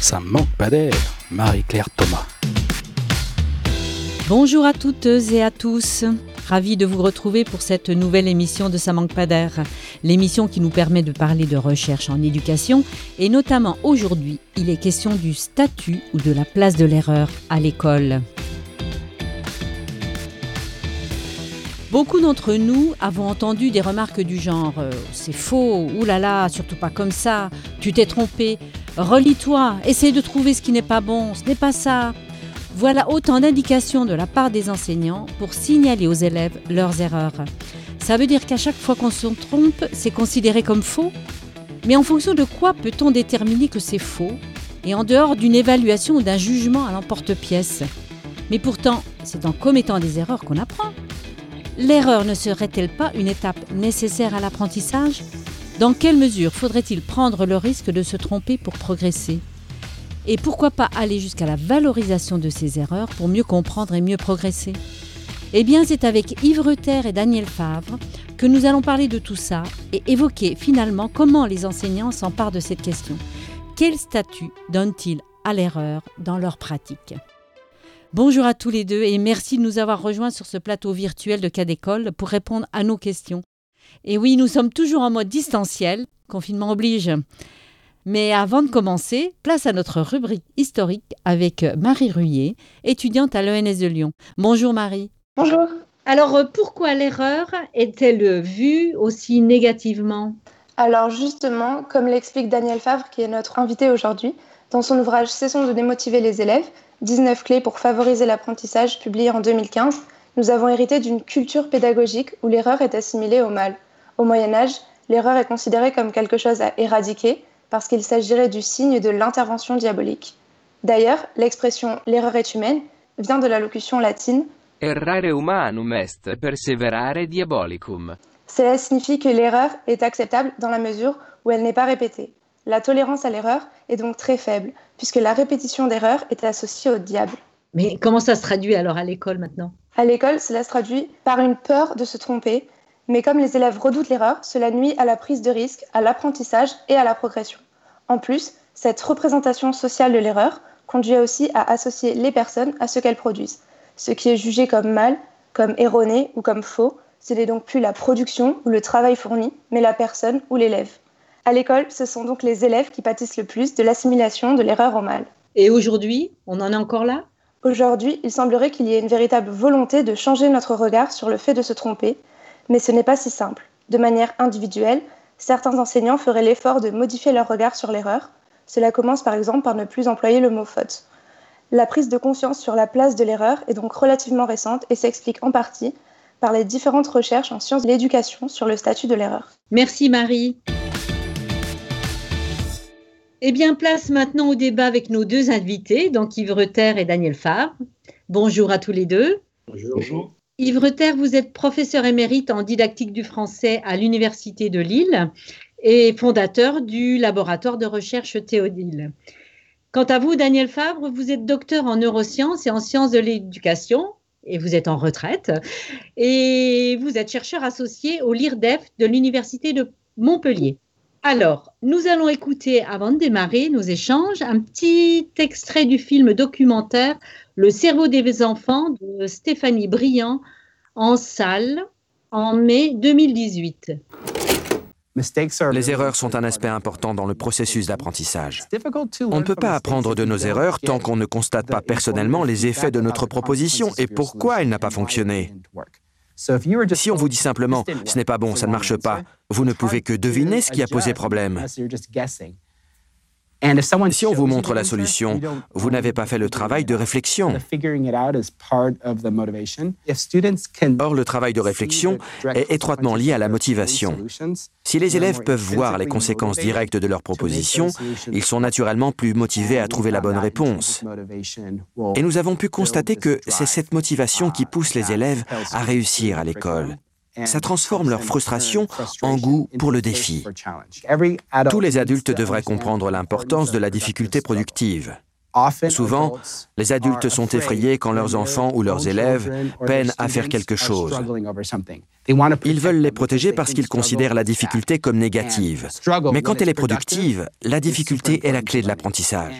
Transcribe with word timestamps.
Ça 0.00 0.20
manque 0.20 0.48
pas 0.56 0.70
d'air, 0.70 0.94
Marie-Claire 1.30 1.90
Thomas. 1.90 2.24
Bonjour 4.28 4.64
à 4.64 4.72
toutes 4.72 5.06
et 5.06 5.42
à 5.42 5.50
tous. 5.50 6.04
Ravi 6.46 6.76
de 6.76 6.86
vous 6.86 7.02
retrouver 7.02 7.44
pour 7.44 7.60
cette 7.62 7.90
nouvelle 7.90 8.28
émission 8.28 8.70
de 8.70 8.78
Ça 8.78 8.92
manque 8.92 9.12
pas 9.12 9.26
d'air. 9.26 9.52
L'émission 10.04 10.46
qui 10.46 10.60
nous 10.60 10.70
permet 10.70 11.02
de 11.02 11.10
parler 11.10 11.46
de 11.46 11.56
recherche 11.56 12.10
en 12.10 12.22
éducation 12.22 12.84
et 13.18 13.28
notamment 13.28 13.76
aujourd'hui, 13.82 14.38
il 14.56 14.70
est 14.70 14.76
question 14.76 15.14
du 15.14 15.34
statut 15.34 15.98
ou 16.14 16.18
de 16.18 16.32
la 16.32 16.44
place 16.44 16.76
de 16.76 16.84
l'erreur 16.84 17.28
à 17.50 17.58
l'école. 17.58 18.22
Beaucoup 21.90 22.20
d'entre 22.20 22.52
nous 22.52 22.94
avons 23.00 23.28
entendu 23.28 23.70
des 23.70 23.80
remarques 23.80 24.20
du 24.20 24.38
genre 24.38 24.74
euh, 24.76 24.90
c'est 25.12 25.32
faux, 25.32 25.88
oulala, 25.98 26.50
surtout 26.50 26.76
pas 26.76 26.90
comme 26.90 27.10
ça, 27.10 27.48
tu 27.80 27.94
t'es 27.94 28.04
trompé, 28.04 28.58
relis-toi, 28.98 29.76
essaye 29.84 30.12
de 30.12 30.20
trouver 30.20 30.54
ce 30.54 30.62
qui 30.62 30.72
n'est 30.72 30.82
pas 30.82 31.00
bon, 31.00 31.34
ce 31.34 31.44
n'est 31.44 31.54
pas 31.54 31.72
ça. 31.72 32.12
Voilà 32.74 33.10
autant 33.10 33.40
d'indications 33.40 34.04
de 34.04 34.14
la 34.14 34.26
part 34.26 34.50
des 34.50 34.68
enseignants 34.70 35.26
pour 35.38 35.54
signaler 35.54 36.06
aux 36.06 36.12
élèves 36.12 36.58
leurs 36.68 37.00
erreurs. 37.00 37.32
Ça 37.98 38.16
veut 38.16 38.26
dire 38.26 38.46
qu'à 38.46 38.56
chaque 38.56 38.76
fois 38.76 38.94
qu'on 38.94 39.10
se 39.10 39.26
trompe, 39.26 39.84
c'est 39.92 40.10
considéré 40.10 40.62
comme 40.62 40.82
faux 40.82 41.12
Mais 41.86 41.96
en 41.96 42.02
fonction 42.02 42.34
de 42.34 42.44
quoi 42.44 42.74
peut-on 42.74 43.10
déterminer 43.10 43.68
que 43.68 43.78
c'est 43.78 43.98
faux 43.98 44.32
Et 44.84 44.94
en 44.94 45.04
dehors 45.04 45.36
d'une 45.36 45.54
évaluation 45.54 46.16
ou 46.16 46.22
d'un 46.22 46.36
jugement 46.36 46.86
à 46.86 46.92
l'emporte-pièce? 46.92 47.82
Mais 48.50 48.58
pourtant, 48.58 49.02
c'est 49.24 49.46
en 49.46 49.52
commettant 49.52 49.98
des 49.98 50.18
erreurs 50.18 50.40
qu'on 50.40 50.56
apprend. 50.56 50.92
L'erreur 51.76 52.24
ne 52.24 52.34
serait-elle 52.34 52.88
pas 52.88 53.12
une 53.14 53.28
étape 53.28 53.58
nécessaire 53.72 54.34
à 54.34 54.40
l'apprentissage? 54.40 55.22
Dans 55.78 55.94
quelle 55.94 56.16
mesure 56.16 56.52
faudrait-il 56.52 57.00
prendre 57.00 57.46
le 57.46 57.56
risque 57.56 57.90
de 57.92 58.02
se 58.02 58.16
tromper 58.16 58.58
pour 58.58 58.72
progresser? 58.72 59.38
Et 60.26 60.36
pourquoi 60.36 60.72
pas 60.72 60.90
aller 60.96 61.20
jusqu'à 61.20 61.46
la 61.46 61.54
valorisation 61.54 62.36
de 62.38 62.50
ces 62.50 62.80
erreurs 62.80 63.08
pour 63.10 63.28
mieux 63.28 63.44
comprendre 63.44 63.94
et 63.94 64.00
mieux 64.00 64.16
progresser? 64.16 64.72
Eh 65.52 65.62
bien, 65.62 65.84
c'est 65.84 66.02
avec 66.02 66.42
Yves 66.42 66.60
Ruther 66.60 67.06
et 67.06 67.12
Daniel 67.12 67.46
Favre 67.46 67.96
que 68.36 68.46
nous 68.46 68.66
allons 68.66 68.82
parler 68.82 69.06
de 69.06 69.20
tout 69.20 69.36
ça 69.36 69.62
et 69.92 70.02
évoquer 70.08 70.56
finalement 70.56 71.08
comment 71.08 71.46
les 71.46 71.64
enseignants 71.64 72.10
s'emparent 72.10 72.50
de 72.50 72.60
cette 72.60 72.82
question. 72.82 73.16
Quel 73.76 73.96
statut 73.96 74.50
donnent-ils 74.70 75.20
à 75.44 75.54
l'erreur 75.54 76.02
dans 76.18 76.38
leur 76.38 76.58
pratique? 76.58 77.14
Bonjour 78.12 78.44
à 78.44 78.54
tous 78.54 78.70
les 78.70 78.84
deux 78.84 79.04
et 79.04 79.16
merci 79.18 79.58
de 79.58 79.62
nous 79.62 79.78
avoir 79.78 80.02
rejoints 80.02 80.30
sur 80.30 80.46
ce 80.46 80.58
plateau 80.58 80.92
virtuel 80.92 81.40
de 81.40 81.48
cas 81.48 81.64
d'école 81.64 82.10
pour 82.10 82.28
répondre 82.28 82.66
à 82.72 82.82
nos 82.82 82.98
questions. 82.98 83.42
Et 84.04 84.18
oui, 84.18 84.36
nous 84.36 84.46
sommes 84.46 84.72
toujours 84.72 85.02
en 85.02 85.10
mode 85.10 85.28
distanciel, 85.28 86.06
confinement 86.28 86.70
oblige. 86.70 87.10
Mais 88.04 88.32
avant 88.32 88.62
de 88.62 88.68
commencer, 88.68 89.34
place 89.42 89.66
à 89.66 89.72
notre 89.72 90.00
rubrique 90.00 90.44
historique 90.56 91.14
avec 91.24 91.64
Marie 91.76 92.10
Ruyer, 92.10 92.56
étudiante 92.84 93.34
à 93.34 93.42
l'ENS 93.42 93.78
de 93.80 93.86
Lyon. 93.86 94.12
Bonjour 94.38 94.72
Marie. 94.72 95.10
Bonjour. 95.36 95.66
Alors 96.06 96.40
pourquoi 96.54 96.94
l'erreur 96.94 97.50
est-elle 97.74 98.40
vue 98.40 98.94
aussi 98.96 99.42
négativement? 99.42 100.34
Alors 100.78 101.10
justement, 101.10 101.82
comme 101.82 102.06
l'explique 102.06 102.48
Daniel 102.48 102.80
Favre, 102.80 103.10
qui 103.10 103.20
est 103.20 103.28
notre 103.28 103.58
invité 103.58 103.90
aujourd'hui, 103.90 104.34
dans 104.70 104.80
son 104.80 104.98
ouvrage 104.98 105.28
Cessons 105.28 105.66
de 105.66 105.72
démotiver 105.72 106.20
les 106.20 106.40
élèves, 106.40 106.66
19 107.02 107.44
clés 107.44 107.60
pour 107.60 107.78
favoriser 107.78 108.26
l'apprentissage, 108.26 109.00
publié 109.00 109.30
en 109.30 109.40
2015, 109.40 110.00
nous 110.38 110.50
avons 110.50 110.68
hérité 110.68 111.00
d'une 111.00 111.20
culture 111.20 111.68
pédagogique 111.68 112.36
où 112.42 112.48
l'erreur 112.48 112.80
est 112.80 112.94
assimilée 112.94 113.42
au 113.42 113.48
mal. 113.48 113.74
Au 114.18 114.24
Moyen 114.24 114.54
Âge, 114.54 114.70
l'erreur 115.08 115.36
est 115.36 115.44
considérée 115.44 115.90
comme 115.90 116.12
quelque 116.12 116.38
chose 116.38 116.62
à 116.62 116.72
éradiquer 116.78 117.44
parce 117.70 117.88
qu'il 117.88 118.04
s'agirait 118.04 118.48
du 118.48 118.62
signe 118.62 119.00
de 119.00 119.10
l'intervention 119.10 119.74
diabolique. 119.74 120.36
D'ailleurs, 120.84 121.18
l'expression 121.36 121.98
l'erreur 122.06 122.36
est 122.36 122.54
humaine 122.54 122.80
vient 123.18 123.40
de 123.40 123.48
la 123.48 123.58
locution 123.58 123.98
latine 123.98 124.46
Errare 124.80 125.24
humanum 125.24 125.92
est, 125.92 126.36
perseverare 126.36 127.26
diabolicum. 127.26 128.14
Cela 128.46 128.78
signifie 128.78 129.18
que 129.18 129.28
l'erreur 129.28 129.70
est 129.88 130.04
acceptable 130.04 130.52
dans 130.60 130.70
la 130.70 130.78
mesure 130.78 131.18
où 131.44 131.50
elle 131.50 131.64
n'est 131.64 131.72
pas 131.72 131.84
répétée. 131.84 132.32
La 132.64 132.80
tolérance 132.80 133.24
à 133.24 133.30
l'erreur 133.30 133.62
est 133.88 133.96
donc 133.96 134.16
très 134.16 134.36
faible, 134.36 134.70
puisque 134.98 135.16
la 135.16 135.32
répétition 135.32 135.88
d'erreurs 135.88 136.22
est 136.30 136.44
associée 136.44 136.92
au 136.92 136.98
diable. 136.98 137.32
Mais 137.74 137.96
comment 138.00 138.20
ça 138.20 138.36
se 138.36 138.42
traduit 138.42 138.76
alors 138.76 138.96
à 138.96 139.02
l'école 139.02 139.38
maintenant? 139.38 139.72
À 139.98 140.04
l'école, 140.04 140.38
cela 140.38 140.62
se 140.62 140.68
traduit 140.68 141.10
par 141.24 141.40
une 141.40 141.56
peur 141.56 141.96
de 141.96 142.04
se 142.04 142.16
tromper, 142.16 142.68
mais 143.08 143.20
comme 143.20 143.40
les 143.40 143.56
élèves 143.56 143.80
redoutent 143.80 144.08
l'erreur, 144.08 144.36
cela 144.42 144.70
nuit 144.70 144.94
à 144.96 145.04
la 145.04 145.16
prise 145.16 145.42
de 145.42 145.50
risque, 145.50 145.84
à 145.92 146.00
l'apprentissage 146.00 146.70
et 146.88 146.94
à 146.94 147.02
la 147.02 147.16
progression. 147.16 147.58
En 148.06 148.18
plus, 148.18 148.52
cette 148.74 149.00
représentation 149.00 149.72
sociale 149.72 150.12
de 150.12 150.18
l'erreur 150.18 150.60
conduit 150.86 151.18
aussi 151.18 151.50
à 151.52 151.68
associer 151.68 152.14
les 152.14 152.30
personnes 152.30 152.74
à 152.78 152.86
ce 152.86 153.00
qu'elles 153.00 153.16
produisent. 153.16 153.58
Ce 153.96 154.12
qui 154.12 154.28
est 154.28 154.36
jugé 154.36 154.68
comme 154.68 154.92
mal, 154.92 155.18
comme 155.52 155.74
erroné 155.78 156.30
ou 156.36 156.42
comme 156.42 156.62
faux, 156.62 156.96
ce 157.18 157.34
n'est 157.34 157.46
donc 157.46 157.64
plus 157.64 157.80
la 157.80 157.92
production 157.92 158.58
ou 158.64 158.68
le 158.68 158.80
travail 158.80 159.16
fourni, 159.16 159.52
mais 159.72 159.80
la 159.80 159.94
personne 159.94 160.42
ou 160.48 160.54
l'élève. 160.54 160.92
À 161.44 161.52
l'école, 161.52 161.86
ce 161.88 162.06
sont 162.06 162.22
donc 162.22 162.44
les 162.44 162.64
élèves 162.64 162.90
qui 162.90 163.02
pâtissent 163.02 163.36
le 163.36 163.42
plus 163.42 163.74
de 163.74 163.82
l'assimilation 163.82 164.54
de 164.54 164.62
l'erreur 164.62 164.94
au 164.94 165.02
mal. 165.02 165.24
Et 165.56 165.70
aujourd'hui, 165.70 166.30
on 166.46 166.60
en 166.60 166.72
est 166.72 166.76
encore 166.76 167.04
là? 167.04 167.24
Aujourd'hui, 167.64 168.20
il 168.22 168.30
semblerait 168.30 168.70
qu'il 168.70 168.86
y 168.86 168.94
ait 168.94 169.00
une 169.00 169.08
véritable 169.08 169.50
volonté 169.50 170.04
de 170.04 170.14
changer 170.14 170.48
notre 170.48 170.76
regard 170.76 171.10
sur 171.10 171.28
le 171.28 171.36
fait 171.36 171.54
de 171.54 171.62
se 171.62 171.72
tromper, 171.72 172.16
mais 172.68 172.78
ce 172.78 172.92
n'est 172.92 173.02
pas 173.02 173.16
si 173.16 173.30
simple. 173.30 173.68
De 173.88 173.98
manière 173.98 174.32
individuelle, 174.38 175.02
certains 175.38 175.76
enseignants 175.76 176.18
feraient 176.18 176.42
l'effort 176.42 176.80
de 176.80 176.90
modifier 176.90 177.32
leur 177.32 177.48
regard 177.48 177.74
sur 177.74 177.90
l'erreur. 177.90 178.30
Cela 178.66 178.92
commence 178.92 179.24
par 179.24 179.34
exemple 179.34 179.62
par 179.62 179.74
ne 179.74 179.84
plus 179.84 180.06
employer 180.06 180.38
le 180.38 180.50
mot 180.50 180.64
faute. 180.64 181.04
La 181.72 181.86
prise 181.86 182.08
de 182.08 182.16
conscience 182.16 182.60
sur 182.60 182.76
la 182.76 182.86
place 182.86 183.16
de 183.16 183.24
l'erreur 183.24 183.58
est 183.66 183.74
donc 183.74 183.92
relativement 183.92 184.46
récente 184.46 184.84
et 184.88 184.94
s'explique 184.94 185.42
en 185.42 185.50
partie 185.50 185.94
par 186.40 186.52
les 186.52 186.64
différentes 186.64 187.08
recherches 187.08 187.50
en 187.50 187.58
sciences 187.58 187.82
de 187.82 187.88
l'éducation 187.88 188.46
sur 188.46 188.66
le 188.66 188.76
statut 188.76 189.08
de 189.08 189.14
l'erreur. 189.16 189.50
Merci 189.72 190.08
Marie. 190.08 190.58
Eh 193.40 193.52
bien, 193.52 193.74
place 193.74 194.10
maintenant 194.10 194.48
au 194.48 194.56
débat 194.56 194.86
avec 194.86 195.10
nos 195.10 195.24
deux 195.24 195.50
invités, 195.50 196.10
donc 196.10 196.36
Yves 196.36 196.52
Ruther 196.52 196.98
et 196.98 197.04
Daniel 197.04 197.34
Favre. 197.34 197.72
Bonjour 198.28 198.72
à 198.72 198.78
tous 198.78 198.90
les 198.90 199.06
deux. 199.06 199.40
Bonjour. 199.68 200.34
Yves 200.58 200.78
Ruther, 200.78 201.14
vous 201.14 201.36
êtes 201.36 201.52
professeur 201.52 202.04
émérite 202.04 202.50
en 202.50 202.64
didactique 202.64 203.12
du 203.12 203.22
français 203.22 203.80
à 203.84 203.96
l'Université 203.96 204.70
de 204.70 204.80
Lille 204.80 205.30
et 205.80 206.12
fondateur 206.16 206.82
du 206.82 207.16
laboratoire 207.16 207.78
de 207.78 207.86
recherche 207.86 208.44
Théodile. 208.44 209.12
Quant 209.92 210.04
à 210.04 210.18
vous, 210.18 210.34
Daniel 210.34 210.66
Favre, 210.66 211.08
vous 211.08 211.30
êtes 211.30 211.46
docteur 211.46 211.84
en 211.84 211.94
neurosciences 211.94 212.66
et 212.66 212.70
en 212.70 212.80
sciences 212.80 213.12
de 213.12 213.20
l'éducation 213.20 214.14
et 214.42 214.58
vous 214.58 214.74
êtes 214.74 214.88
en 214.88 214.96
retraite 214.96 215.52
et 216.16 216.98
vous 217.00 217.16
êtes 217.16 217.30
chercheur 217.30 217.62
associé 217.62 218.20
au 218.20 218.32
LIRDEF 218.32 218.80
de 218.98 219.06
l'Université 219.06 219.72
de 219.72 219.92
Montpellier. 220.16 220.76
Alors, 221.22 221.72
nous 221.82 222.06
allons 222.06 222.28
écouter, 222.28 222.84
avant 222.84 223.12
de 223.12 223.18
démarrer 223.18 223.68
nos 223.70 223.80
échanges, 223.80 224.40
un 224.40 224.60
petit 224.60 225.28
extrait 225.36 225.84
du 225.84 225.98
film 225.98 226.32
documentaire 226.32 227.18
Le 227.56 227.70
cerveau 227.70 228.08
des 228.08 228.42
enfants 228.42 228.90
de 229.00 229.26
Stéphanie 229.26 229.88
Briand 229.88 230.40
en 230.94 231.16
salle 231.16 231.84
en 232.30 232.54
mai 232.54 232.92
2018. 232.94 233.92
Les 235.72 235.90
erreurs 235.90 236.14
sont 236.14 236.36
un 236.36 236.44
aspect 236.44 236.68
important 236.68 237.14
dans 237.14 237.26
le 237.26 237.34
processus 237.34 237.86
d'apprentissage. 237.86 238.62
On 239.20 239.40
ne 239.40 239.44
peut 239.44 239.56
pas 239.56 239.74
apprendre 239.74 240.14
de 240.14 240.24
nos 240.24 240.36
erreurs 240.36 240.78
tant 240.78 241.00
qu'on 241.00 241.16
ne 241.16 241.24
constate 241.24 241.66
pas 241.66 241.80
personnellement 241.80 242.44
les 242.44 242.66
effets 242.66 242.92
de 242.92 243.00
notre 243.00 243.26
proposition 243.26 243.90
et 243.98 244.06
pourquoi 244.06 244.62
elle 244.62 244.68
n'a 244.68 244.78
pas 244.78 244.90
fonctionné. 244.90 245.52
Si 246.94 247.10
on 247.10 247.16
vous 247.16 247.28
dit 247.28 247.36
simplement⁇ 247.36 247.82
ce 248.08 248.16
n'est 248.16 248.24
pas 248.24 248.38
bon, 248.38 248.54
ça 248.54 248.68
ne 248.68 248.72
marche 248.72 248.96
pas⁇ 248.96 249.20
vous 249.50 249.64
ne 249.64 249.72
pouvez 249.72 250.02
que 250.02 250.12
deviner 250.12 250.60
ce 250.60 250.70
qui 250.70 250.82
a 250.82 250.86
posé 250.86 251.12
problème. 251.12 251.66
Si 254.10 254.26
on 254.26 254.32
vous 254.32 254.46
montre 254.46 254.72
la 254.74 254.84
solution, 254.84 255.40
vous 255.74 255.90
n'avez 255.90 256.12
pas 256.12 256.26
fait 256.26 256.38
le 256.38 256.48
travail 256.48 256.84
de 256.84 256.94
réflexion. 256.94 257.58
Or, 261.00 261.14
le 261.14 261.24
travail 261.24 261.52
de 261.52 261.60
réflexion 261.60 262.18
est 262.54 262.70
étroitement 262.70 263.16
lié 263.16 263.32
à 263.32 263.38
la 263.38 263.48
motivation. 263.48 264.26
Si 264.84 264.98
les 264.98 265.16
élèves 265.16 265.42
peuvent 265.42 265.60
voir 265.60 265.98
les 265.98 266.06
conséquences 266.06 266.58
directes 266.58 266.96
de 266.96 267.06
leurs 267.06 267.22
propositions, 267.22 267.88
ils 268.32 268.44
sont 268.44 268.60
naturellement 268.60 269.12
plus 269.12 269.34
motivés 269.34 269.78
à 269.78 269.88
trouver 269.88 270.10
la 270.10 270.20
bonne 270.20 270.38
réponse. 270.38 271.04
Et 272.14 272.22
nous 272.22 272.36
avons 272.36 272.56
pu 272.56 272.68
constater 272.68 273.16
que 273.16 273.40
c'est 273.46 273.66
cette 273.66 273.92
motivation 273.92 274.50
qui 274.50 274.66
pousse 274.66 274.94
les 274.94 275.12
élèves 275.12 275.44
à 275.72 275.80
réussir 275.80 276.38
à 276.38 276.44
l'école 276.44 276.96
ça 277.46 277.60
transforme 277.60 278.10
leur 278.10 278.22
frustration 278.22 278.86
en 279.22 279.36
goût 279.36 279.68
pour 279.78 279.92
le 279.92 280.02
défi. 280.02 280.44
Tous 281.70 281.80
les 281.80 281.98
adultes 281.98 282.30
devraient 282.30 282.62
comprendre 282.62 283.10
l'importance 283.10 283.70
de 283.72 283.78
la 283.78 283.90
difficulté 283.90 284.40
productive. 284.40 285.16
Souvent, 285.88 286.38
les 286.76 286.92
adultes 286.92 287.28
sont 287.28 287.48
effrayés 287.48 287.98
quand 287.98 288.12
leurs 288.12 288.34
enfants 288.34 288.70
ou 288.74 288.82
leurs 288.82 289.08
élèves 289.08 289.50
peinent 289.86 290.12
à 290.18 290.28
faire 290.28 290.48
quelque 290.48 290.76
chose. 290.76 291.18
Ils 292.64 292.80
veulent 292.80 293.00
les 293.00 293.10
protéger 293.10 293.52
parce 293.52 293.72
qu'ils 293.72 293.88
considèrent 293.88 294.34
la 294.34 294.44
difficulté 294.44 294.98
comme 294.98 295.18
négative. 295.18 295.88
Mais 296.32 296.42
quand 296.42 296.60
elle 296.60 296.68
est 296.68 296.74
productive, 296.74 297.48
la 297.62 297.80
difficulté 297.80 298.46
est 298.46 298.52
la 298.52 298.62
clé 298.62 298.82
de 298.82 298.88
l'apprentissage. 298.88 299.54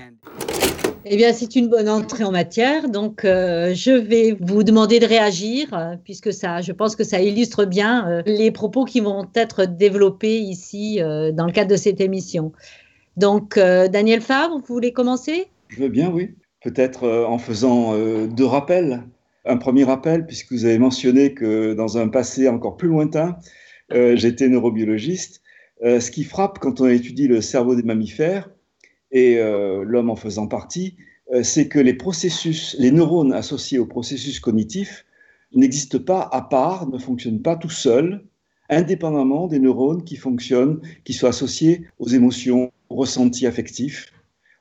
Eh 1.11 1.17
bien, 1.17 1.33
c'est 1.33 1.57
une 1.57 1.69
bonne 1.69 1.89
entrée 1.89 2.25
en 2.25 2.33
matière. 2.33 2.91
Donc, 2.91 3.25
euh, 3.25 3.73
je 3.73 3.93
vais 3.93 4.37
vous 4.41 4.63
demander 4.63 5.01
de 5.01 5.07
réagir, 5.07 5.73
euh, 5.73 5.97
puisque 6.05 6.35
ça, 6.35 6.61
je 6.61 6.71
pense 6.71 6.97
que 6.97 7.05
ça 7.05 7.23
illustre 7.23 7.65
bien 7.65 8.07
euh, 8.07 8.23
les 8.27 8.51
propos 8.51 8.85
qui 8.85 9.01
vont 9.01 9.27
être 9.35 9.65
développés 9.65 10.39
ici 10.39 10.99
dans 10.99 11.47
le 11.47 11.53
cadre 11.53 11.71
de 11.71 11.77
cette 11.77 12.03
émission. 12.03 12.53
Donc, 13.17 13.59
Daniel 13.59 14.21
Fabre, 14.21 14.59
vous 14.59 14.75
voulez 14.75 14.93
commencer? 14.93 15.47
Je 15.69 15.81
veux 15.81 15.89
bien, 15.89 16.11
oui. 16.11 16.35
Peut-être 16.63 17.09
en 17.09 17.39
faisant 17.39 17.95
deux 18.27 18.45
rappels. 18.45 19.03
Un 19.45 19.57
premier 19.57 19.85
rappel, 19.85 20.27
puisque 20.27 20.53
vous 20.53 20.67
avez 20.67 20.79
mentionné 20.79 21.33
que 21.33 21.73
dans 21.73 21.97
un 21.99 22.09
passé 22.09 22.49
encore 22.49 22.77
plus 22.77 22.89
lointain, 22.89 23.37
j'étais 23.91 24.49
neurobiologiste. 24.49 25.41
ce 25.83 26.11
qui 26.11 26.23
frappe 26.23 26.59
quand 26.59 26.81
on 26.81 26.89
étudie 26.89 27.27
le 27.27 27.41
cerveau 27.41 27.75
des 27.75 27.83
mammifères, 27.83 28.51
et 29.11 29.39
euh, 29.39 29.85
l'homme 29.85 30.11
en 30.11 30.17
faisant 30.17 30.47
partie, 30.47 30.97
euh, 31.33 31.43
c'est 31.43 31.69
que 31.69 31.79
les 31.79 31.95
processus, 31.95 32.77
les 32.79 32.91
neurones 32.91 33.33
associés 33.33 33.79
aux 33.79 33.87
processus 33.87 34.41
cognitifs 34.41 35.07
n'existent 35.55 35.99
pas 35.99 36.29
à 36.33 36.43
part, 36.43 36.89
ne 36.89 36.99
fonctionnent 36.99 37.43
pas 37.43 37.57
tout 37.57 37.71
seuls, 37.71 38.25
indépendamment 38.69 39.47
des 39.47 39.59
neurones 39.59 40.05
qui 40.05 40.17
fonctionnent, 40.17 40.81
qui 41.05 41.15
sont 41.15 41.27
associés 41.27 41.87
aux 41.99 42.09
émotions, 42.09 42.71
aux 42.91 42.97
ressentis 42.97 43.47
affectifs, 43.47 44.13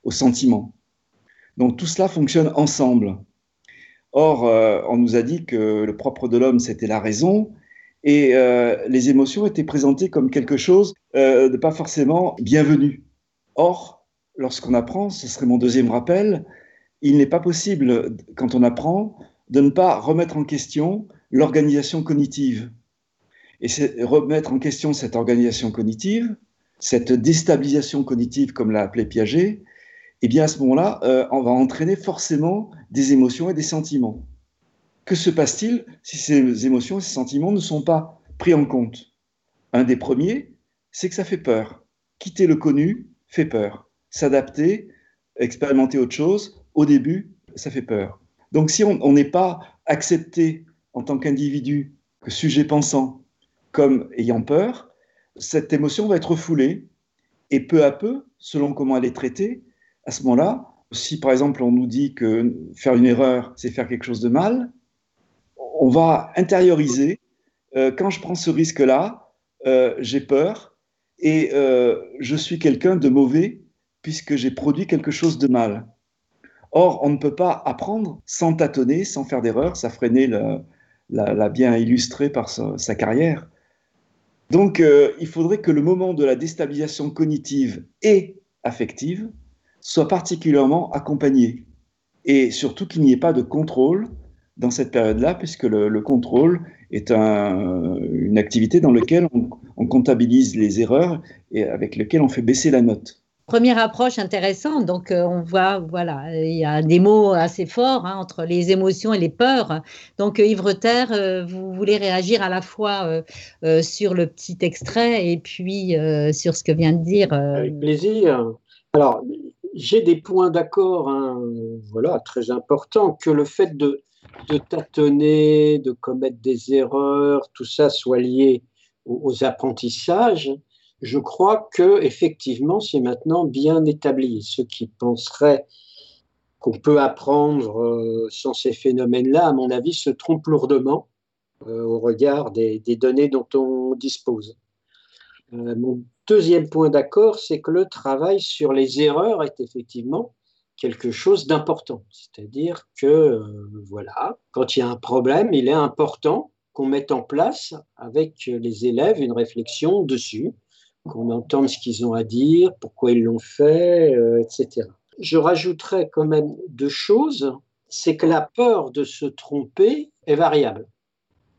aux 0.03 0.11
sentiments. 0.11 0.73
Donc 1.57 1.77
tout 1.77 1.87
cela 1.87 2.07
fonctionne 2.07 2.51
ensemble. 2.55 3.17
Or, 4.13 4.47
euh, 4.47 4.81
on 4.89 4.97
nous 4.97 5.17
a 5.17 5.23
dit 5.23 5.45
que 5.45 5.83
le 5.83 5.97
propre 5.97 6.29
de 6.29 6.37
l'homme, 6.37 6.59
c'était 6.59 6.87
la 6.87 6.99
raison, 6.99 7.51
et 8.03 8.33
les 8.87 9.09
émotions 9.09 9.45
étaient 9.45 9.65
présentées 9.65 10.09
comme 10.09 10.29
quelque 10.29 10.55
chose 10.55 10.93
de 11.13 11.57
pas 11.57 11.71
forcément 11.71 12.37
bienvenu. 12.39 13.03
Or, 13.55 13.96
lorsqu'on 14.37 14.73
apprend, 14.73 15.09
ce 15.09 15.27
serait 15.27 15.45
mon 15.45 15.57
deuxième 15.57 15.91
rappel, 15.91 16.45
il 17.01 17.17
n'est 17.17 17.27
pas 17.27 17.39
possible, 17.39 18.15
quand 18.35 18.55
on 18.55 18.63
apprend, 18.63 19.17
de 19.49 19.61
ne 19.61 19.69
pas 19.69 19.99
remettre 19.99 20.37
en 20.37 20.43
question 20.43 21.07
l'organisation 21.31 22.03
cognitive. 22.03 22.71
Et 23.59 23.67
remettre 24.03 24.53
en 24.53 24.59
question 24.59 24.93
cette 24.93 25.15
organisation 25.15 25.71
cognitive, 25.71 26.35
cette 26.79 27.11
déstabilisation 27.11 28.03
cognitive, 28.03 28.53
comme 28.53 28.71
l'a 28.71 28.83
appelé 28.83 29.05
Piaget, 29.05 29.63
eh 30.21 30.27
bien 30.27 30.43
à 30.43 30.47
ce 30.47 30.59
moment-là, 30.59 30.99
euh, 31.03 31.27
on 31.31 31.41
va 31.41 31.51
entraîner 31.51 31.95
forcément 31.95 32.71
des 32.91 33.13
émotions 33.13 33.49
et 33.49 33.53
des 33.55 33.63
sentiments. 33.63 34.25
Que 35.05 35.15
se 35.15 35.29
passe-t-il 35.29 35.85
si 36.03 36.17
ces 36.17 36.65
émotions 36.65 36.99
et 36.99 37.01
ces 37.01 37.13
sentiments 37.13 37.51
ne 37.51 37.59
sont 37.59 37.81
pas 37.81 38.21
pris 38.37 38.53
en 38.53 38.65
compte? 38.65 39.13
Un 39.73 39.83
des 39.83 39.95
premiers, 39.95 40.53
c'est 40.91 41.09
que 41.09 41.15
ça 41.15 41.23
fait 41.23 41.37
peur. 41.37 41.83
Quitter 42.19 42.45
le 42.45 42.55
connu 42.55 43.07
fait 43.27 43.45
peur 43.45 43.86
s'adapter, 44.09 44.89
expérimenter 45.35 45.97
autre 45.97 46.15
chose, 46.15 46.63
au 46.73 46.85
début, 46.85 47.31
ça 47.55 47.71
fait 47.71 47.81
peur. 47.81 48.21
Donc 48.51 48.69
si 48.69 48.83
on 48.83 49.11
n'est 49.11 49.25
pas 49.25 49.59
accepté 49.85 50.65
en 50.93 51.03
tant 51.03 51.17
qu'individu, 51.17 51.95
que 52.21 52.31
sujet 52.31 52.63
pensant, 52.63 53.23
comme 53.71 54.09
ayant 54.17 54.41
peur, 54.41 54.89
cette 55.35 55.71
émotion 55.73 56.07
va 56.07 56.15
être 56.15 56.31
refoulée. 56.31 56.87
Et 57.51 57.61
peu 57.61 57.85
à 57.85 57.91
peu, 57.91 58.25
selon 58.37 58.73
comment 58.73 58.97
elle 58.97 59.05
est 59.05 59.15
traitée, 59.15 59.63
à 60.05 60.11
ce 60.11 60.23
moment-là, 60.23 60.65
si 60.91 61.19
par 61.19 61.31
exemple 61.31 61.63
on 61.63 61.71
nous 61.71 61.87
dit 61.87 62.13
que 62.13 62.55
faire 62.75 62.95
une 62.95 63.05
erreur, 63.05 63.53
c'est 63.55 63.71
faire 63.71 63.87
quelque 63.87 64.03
chose 64.03 64.21
de 64.21 64.29
mal, 64.29 64.71
on 65.79 65.89
va 65.89 66.31
intérioriser, 66.35 67.19
euh, 67.75 67.91
quand 67.91 68.09
je 68.09 68.19
prends 68.19 68.35
ce 68.35 68.49
risque-là, 68.49 69.31
euh, 69.65 69.95
j'ai 69.99 70.21
peur 70.21 70.75
et 71.19 71.51
euh, 71.53 72.01
je 72.19 72.35
suis 72.35 72.59
quelqu'un 72.59 72.95
de 72.95 73.09
mauvais 73.09 73.61
puisque 74.07 74.37
j'ai 74.37 74.51
produit 74.51 74.87
quelque 74.87 75.11
chose 75.11 75.37
de 75.37 75.49
mal. 75.49 75.85
Or, 76.71 77.01
on 77.03 77.09
ne 77.09 77.17
peut 77.17 77.35
pas 77.35 77.61
apprendre 77.65 78.21
sans 78.25 78.53
tâtonner, 78.53 79.03
sans 79.03 79.25
faire 79.25 79.41
d'erreur. 79.41 79.75
Ça 79.75 79.89
freinait 79.89 80.29
l'a 81.09 81.49
bien 81.49 81.75
illustré 81.75 82.29
par 82.29 82.47
sa, 82.47 82.95
carrière. 82.95 83.49
Donc, 84.49 84.79
euh, 84.79 85.11
il 85.19 85.27
faudrait 85.27 85.59
que 85.59 85.71
le 85.71 85.81
moment 85.81 86.13
de 86.13 86.23
la 86.23 86.37
déstabilisation 86.37 87.09
cognitive 87.09 87.83
et 88.01 88.39
affective 88.63 89.29
soit 89.81 90.07
particulièrement 90.07 90.89
accompagné. 90.91 91.65
Et 92.23 92.49
surtout 92.49 92.87
qu'il 92.87 93.01
n'y 93.01 93.11
ait 93.11 93.17
pas 93.17 93.33
de 93.33 93.41
contrôle 93.41 94.07
dans 94.55 94.71
cette 94.71 94.91
période-là, 94.91 95.35
puisque 95.35 95.63
le, 95.63 95.99
contrôle 95.99 96.61
est 96.91 97.11
une 97.11 98.37
activité 98.37 98.79
dans 98.79 98.93
laquelle 98.93 99.27
on, 99.33 99.49
on, 99.75 99.85
comptabilise 99.85 100.55
les 100.55 100.79
erreurs 100.79 101.21
et 101.51 101.65
avec 101.65 101.97
laquelle 101.97 102.21
on 102.21 102.29
fait 102.29 102.41
baisser 102.41 102.71
la 102.71 102.81
note 102.81 103.21
première 103.47 103.77
approche 103.79 104.19
intéressante. 104.19 104.85
Donc, 104.85 105.09
euh, 105.09 105.23
on 105.23 105.41
voit, 105.41 105.79
voilà, 105.79 106.35
il 106.35 106.57
y 106.57 106.65
a 106.65 106.81
des 106.81 106.99
mots 106.99 107.31
assez 107.31 107.65
forts 107.65 108.05
hein, 108.05 108.17
entre 108.17 108.43
les 108.43 108.71
émotions 108.71 109.13
et 109.13 109.19
les 109.19 109.29
peurs. 109.29 109.81
Donc, 110.17 110.39
euh, 110.39 110.45
Yves 110.45 110.61
euh, 110.85 111.45
vous 111.45 111.73
voulez 111.73 111.97
réagir 111.97 112.43
à 112.43 112.49
la 112.49 112.61
fois 112.61 113.23
sur 113.81 114.13
le 114.13 114.27
petit 114.27 114.57
extrait 114.61 115.27
et 115.29 115.37
puis 115.37 115.95
sur 116.33 116.55
ce 116.55 116.63
que 116.63 116.73
vient 116.73 116.91
de 116.91 117.03
dire. 117.03 117.31
Avec 117.31 117.79
plaisir. 117.79 118.53
Alors, 118.93 119.23
j'ai 119.73 120.01
des 120.01 120.17
points 120.17 120.49
d'accord, 120.49 121.09
hein, 121.09 121.41
voilà, 121.91 122.19
très 122.19 122.51
importants, 122.51 123.13
que 123.13 123.29
le 123.29 123.45
fait 123.45 123.77
de, 123.77 124.03
tâtonner, 124.69 125.79
de 125.79 125.91
commettre 125.91 126.37
des 126.41 126.73
erreurs, 126.73 127.49
tout 127.53 127.65
ça 127.65 127.89
soit 127.89 128.19
lié 128.19 128.63
aux 129.05 129.43
apprentissages 129.43 130.51
je 131.01 131.19
crois 131.19 131.69
que 131.73 132.01
effectivement 132.01 132.79
c'est 132.79 132.99
maintenant 132.99 133.45
bien 133.45 133.85
établi. 133.85 134.41
Ceux 134.41 134.63
qui 134.63 134.87
penseraient 134.87 135.67
qu'on 136.59 136.71
peut 136.71 136.99
apprendre 136.99 137.81
euh, 137.81 138.27
sans 138.31 138.53
ces 138.53 138.73
phénomènes-là, 138.73 139.47
à 139.47 139.53
mon 139.53 139.69
avis, 139.69 139.93
se 139.93 140.09
trompent 140.09 140.47
lourdement 140.47 141.07
euh, 141.67 141.83
au 141.83 141.99
regard 141.99 142.51
des, 142.51 142.79
données 142.99 143.29
dont 143.29 143.47
on 143.53 143.95
dispose. 143.95 144.57
Euh, 145.53 145.75
mon 145.75 146.03
deuxième 146.27 146.69
point 146.69 146.89
d'accord, 146.89 147.37
c'est 147.39 147.61
que 147.61 147.71
le 147.71 147.85
travail 147.85 148.41
sur 148.41 148.73
les 148.73 149.01
erreurs 149.01 149.43
est 149.43 149.59
effectivement 149.59 150.33
quelque 150.77 151.11
chose 151.11 151.47
d'important. 151.47 152.03
C'est-à-dire 152.11 152.87
que, 152.99 153.41
voilà, 153.89 154.37
quand 154.51 154.75
il 154.75 154.79
y 154.79 154.83
a 154.83 154.89
un 154.89 154.95
problème, 154.97 155.51
il 155.53 155.67
est 155.67 155.73
important 155.73 156.51
qu'on 156.73 156.85
mette 156.85 157.11
en 157.11 157.23
place 157.23 157.73
avec 157.95 158.45
les 158.45 158.85
élèves 158.85 159.19
une 159.19 159.31
réflexion 159.31 160.03
dessus 160.03 160.53
qu'on 161.07 161.31
entende 161.31 161.69
ce 161.69 161.79
qu'ils 161.79 162.05
ont 162.05 162.13
à 162.13 162.23
dire, 162.23 162.71
pourquoi 162.79 163.11
ils 163.11 163.23
l'ont 163.23 163.39
fait, 163.39 164.13
euh, 164.15 164.41
etc. 164.41 164.87
Je 165.19 165.37
rajouterais 165.37 166.09
quand 166.11 166.25
même 166.25 166.55
deux 166.69 166.89
choses. 166.89 167.53
C'est 167.89 168.17
que 168.17 168.25
la 168.25 168.41
peur 168.41 168.91
de 168.91 169.03
se 169.03 169.25
tromper 169.25 170.11
est 170.25 170.35
variable. 170.35 170.87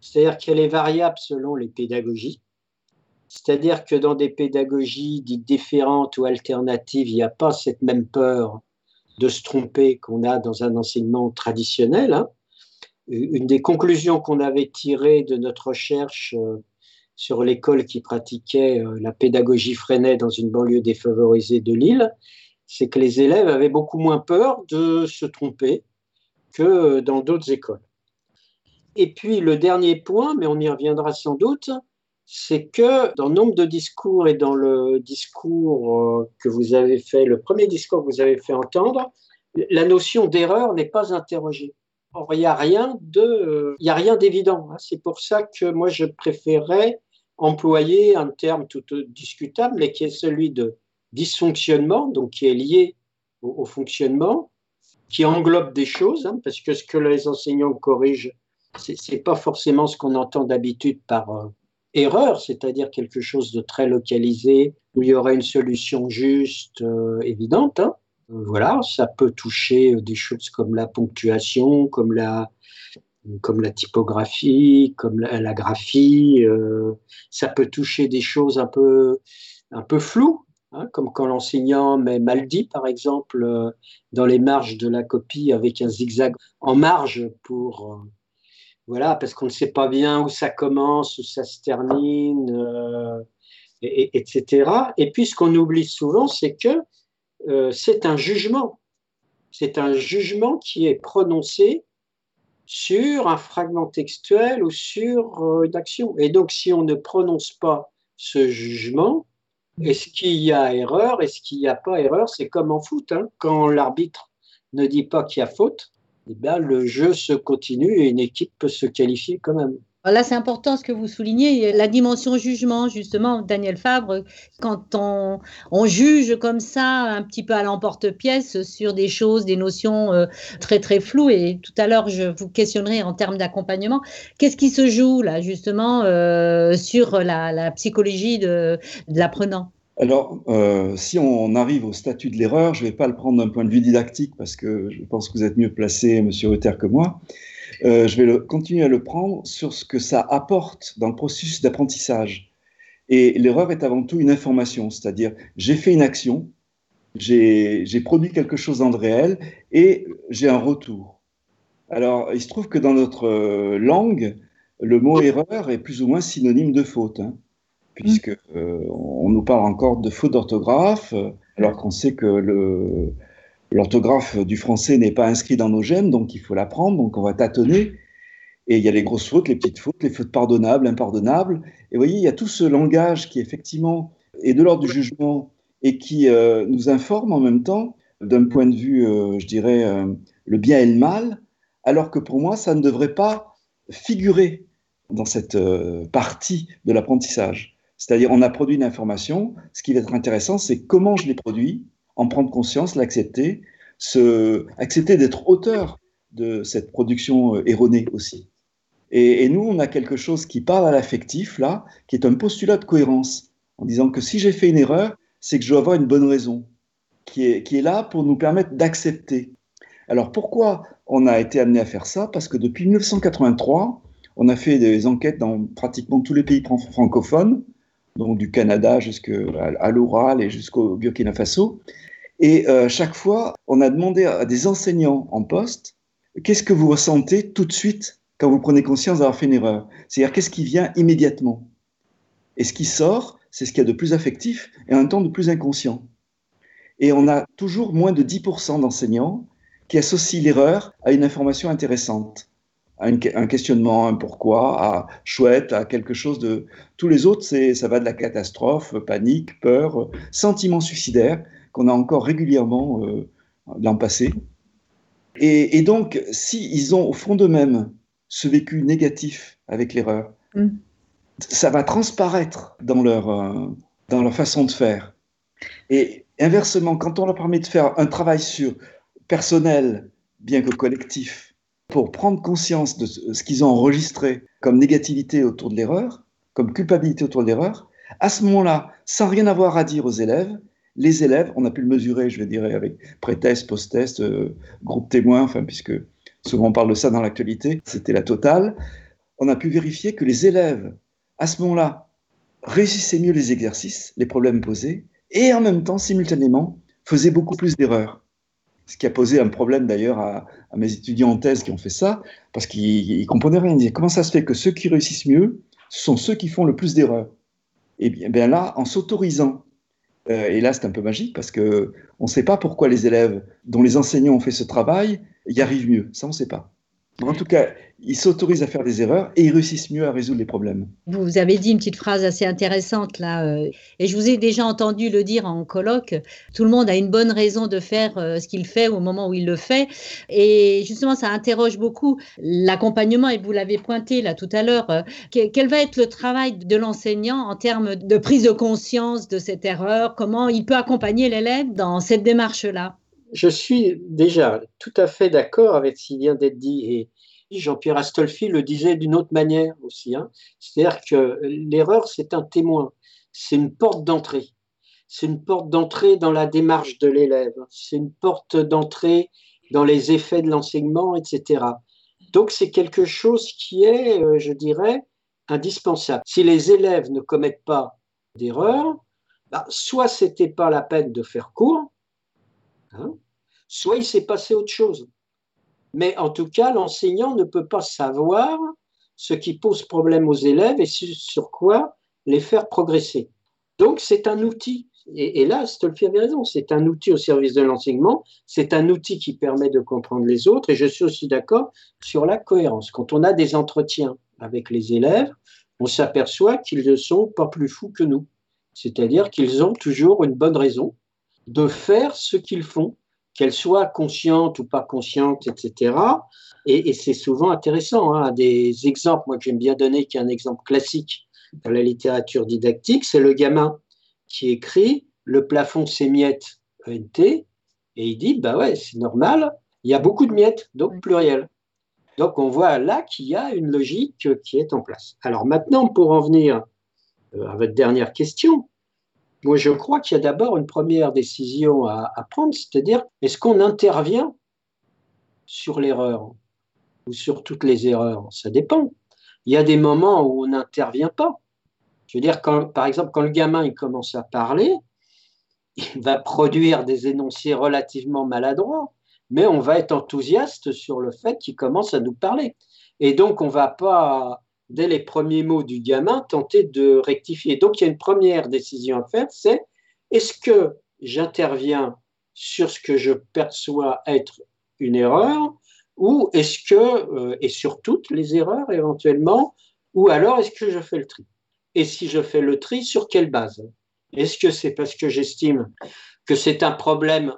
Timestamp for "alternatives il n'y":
6.24-7.22